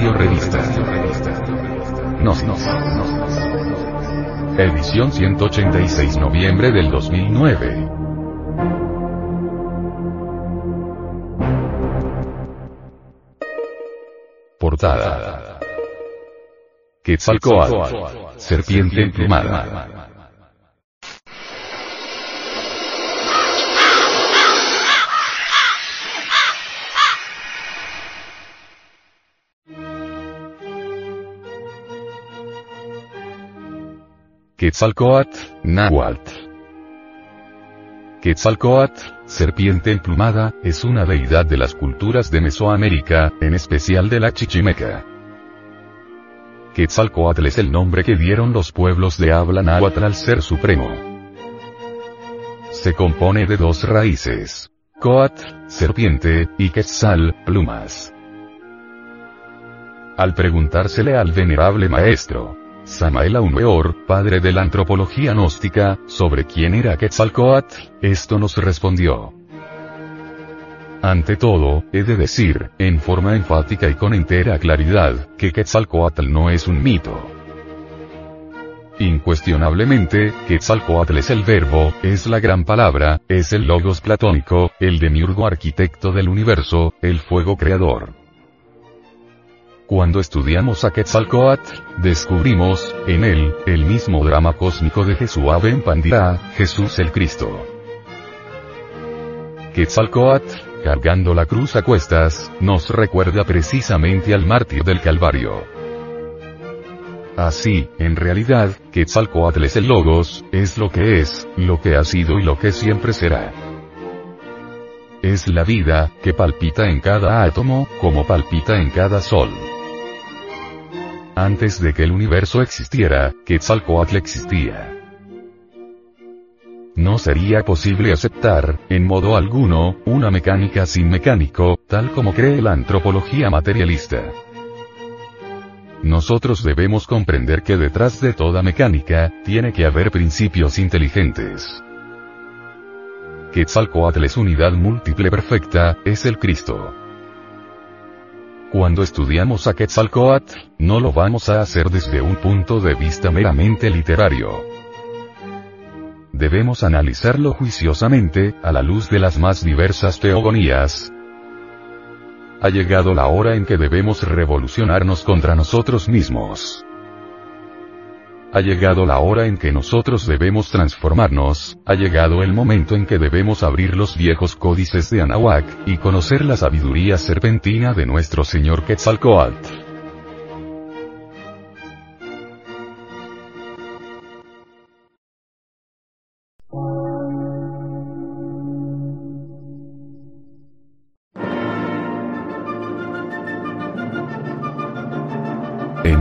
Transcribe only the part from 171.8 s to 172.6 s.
ha llegado el